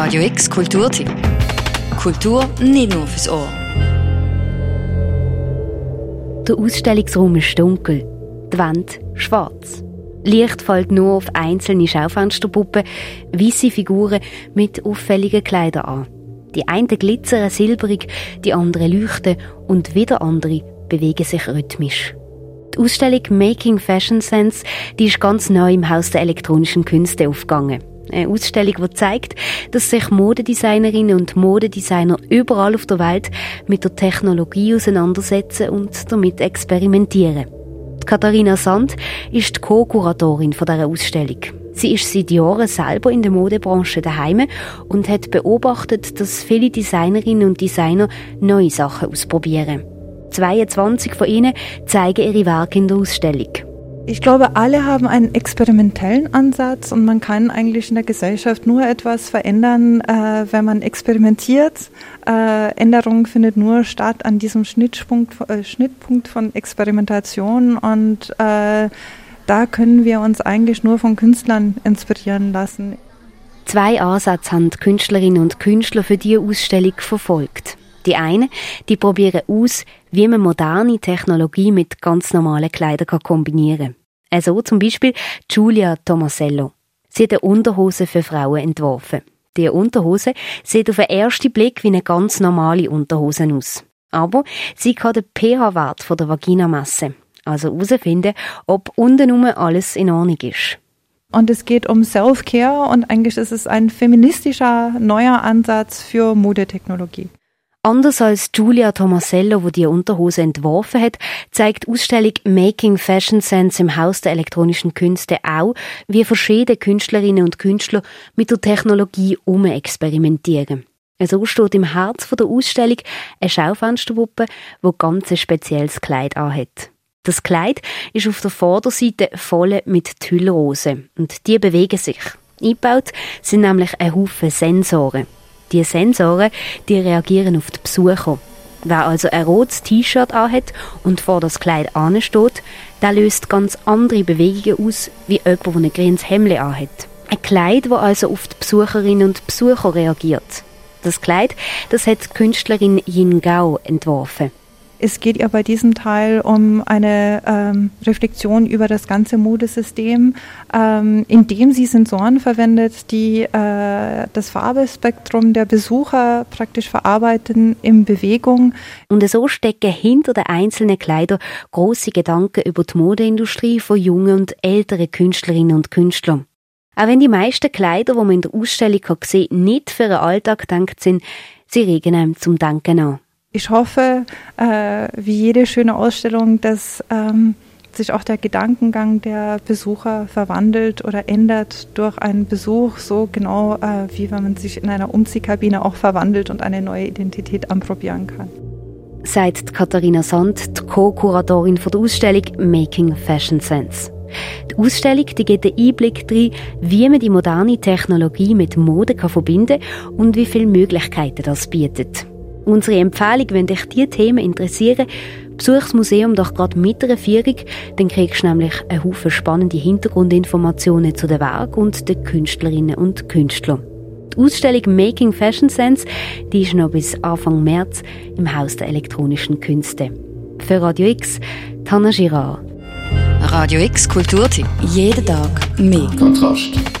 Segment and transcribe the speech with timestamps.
[0.00, 1.10] Radio X Kulturtipp.
[2.00, 3.48] Kultur nicht nur fürs Ohr.
[6.46, 8.06] Der Ausstellungsraum ist dunkel,
[8.52, 9.82] die Wand schwarz.
[10.22, 12.84] Licht fällt nur auf einzelne Schaufensterpuppen,
[13.32, 14.20] weiße Figuren
[14.54, 16.06] mit auffälligen Kleidern an.
[16.54, 18.06] Die einen glitzern silberig,
[18.44, 19.36] die anderen leuchten
[19.66, 22.14] und wieder andere bewegen sich rhythmisch.
[22.72, 24.62] Die Ausstellung Making Fashion Sense
[24.96, 27.82] die ist ganz neu im Haus der elektronischen Künste aufgegangen.
[28.10, 29.34] Eine Ausstellung, die zeigt,
[29.70, 33.30] dass sich Modedesignerinnen und Modedesigner überall auf der Welt
[33.66, 37.46] mit der Technologie auseinandersetzen und damit experimentieren.
[38.06, 38.96] Katharina Sand
[39.32, 41.40] ist die Co-Kuratorin dieser Ausstellung.
[41.72, 44.46] Sie ist seit Jahren selber in der Modebranche daheim
[44.88, 48.08] und hat beobachtet, dass viele Designerinnen und Designer
[48.40, 49.84] neue Sachen ausprobieren.
[50.30, 51.52] 22 von ihnen
[51.86, 53.67] zeigen ihre Werke in der Ausstellung.
[54.08, 58.80] Ich glaube, alle haben einen experimentellen Ansatz und man kann eigentlich in der Gesellschaft nur
[58.80, 61.90] etwas verändern, äh, wenn man experimentiert.
[62.26, 68.88] Äh, Änderung findet nur statt an diesem Schnittpunkt, äh, Schnittpunkt von Experimentation und äh,
[69.46, 72.96] da können wir uns eigentlich nur von Künstlern inspirieren lassen.
[73.66, 77.76] Zwei Ansätze haben die Künstlerinnen und Künstler für diese Ausstellung verfolgt.
[78.06, 78.48] Die einen,
[78.88, 83.97] die probieren aus, wie man moderne Technologie mit ganz normalen Kleidern kombinieren kann.
[84.30, 85.14] Also zum Beispiel
[85.48, 86.72] Giulia Tomasello.
[87.08, 89.22] Sie hat eine Unterhose für Frauen entworfen.
[89.56, 93.84] Die Unterhose sieht auf den ersten Blick wie eine ganz normale Unterhose aus.
[94.10, 94.44] Aber
[94.76, 97.14] sie kann den pH-Wert der Vagina messen.
[97.44, 98.34] Also herausfinden,
[98.66, 100.78] ob unten alles in Ordnung ist.
[101.32, 107.28] Und es geht um Self-Care und eigentlich ist es ein feministischer neuer Ansatz für Modetechnologie.
[107.88, 111.16] Anders als Giulia Tomasello, wo die Unterhose entworfen hat,
[111.52, 115.72] zeigt die Ausstellung Making Fashion Sense im Haus der elektronischen Künste auch,
[116.06, 118.02] wie verschiedene Künstlerinnen und Künstler
[118.36, 119.38] mit der Technologie
[119.72, 120.84] experimentieren.
[121.18, 122.98] So steht im Herz der Ausstellung
[123.40, 124.44] eine Schaufensterpuppe,
[124.82, 126.90] wo ganz ein spezielles Kleid anhat.
[127.22, 127.80] Das Kleid
[128.12, 132.20] ist auf der Vorderseite voll mit Tüllrosen und die bewegen sich.
[132.60, 135.37] Eingebaut sind nämlich ein Haufen Sensoren.
[135.72, 136.50] Die Sensoren,
[136.88, 138.38] die reagieren auf die Besucher.
[138.84, 142.62] Wer also ein rotes T-Shirt anhat und vor das Kleid ansteht,
[143.02, 147.08] der löst ganz andere Bewegungen aus, wie jemand, der ein grünes Hemd anhat.
[147.28, 150.62] Ein Kleid, das also auf die Besucherinnen und Besucher reagiert.
[151.02, 151.54] Das Kleid,
[151.90, 154.50] das hat die Künstlerin Yin Gao entworfen.
[155.00, 160.34] Es geht ja bei diesem Teil um eine ähm, Reflexion über das ganze Modesystem,
[160.74, 168.74] ähm, indem sie Sensoren verwendet, die äh, das Farbespektrum der Besucher praktisch verarbeiten in Bewegung.
[169.08, 171.38] Und so stecken hinter den einzelnen Kleidern
[171.70, 176.46] große Gedanken über die Modeindustrie von jungen und älteren Künstlerinnen und Künstlern.
[176.96, 180.14] Auch wenn die meisten Kleider, die man in der Ausstellung sehen kann, nicht für den
[180.14, 181.22] Alltag gedacht sind,
[181.68, 183.20] sie regen einem zum Denken an
[183.52, 184.24] ich hoffe,
[184.56, 187.54] äh, wie jede schöne Ausstellung, dass ähm,
[187.92, 194.06] sich auch der Gedankengang der Besucher verwandelt oder ändert durch einen Besuch, so genau äh,
[194.14, 198.48] wie wenn man sich in einer Umziehkabine auch verwandelt und eine neue Identität anprobieren kann.
[199.24, 204.12] Sagt Katharina Sand, die Co-Kuratorin der Ausstellung Making Fashion Sense.
[204.70, 209.30] Die Ausstellung die gibt einen Einblick darin, wie man die moderne Technologie mit Mode kann
[209.30, 212.26] verbinden kann und wie viele Möglichkeiten das bietet.
[212.68, 215.06] Unsere Empfehlung, wenn dich diese Themen interessieren,
[215.56, 217.54] besuch das Museum doch gerade mit einer Führung,
[217.96, 223.26] dann kriegst du nämlich einen Haufen spannende Hintergrundinformationen zu den Werken und den Künstlerinnen und
[223.30, 223.82] Künstlern.
[224.34, 226.04] Die Ausstellung Making Fashion Sense
[226.52, 228.02] die ist noch bis Anfang März
[228.36, 230.10] im Haus der elektronischen Künste.
[230.58, 231.40] Für Radio X,
[231.86, 232.60] Tanna Girard.
[233.44, 234.66] Radio X Kulturtipp.
[234.92, 236.10] Jeden Tag mehr.
[236.18, 236.97] Kontrast.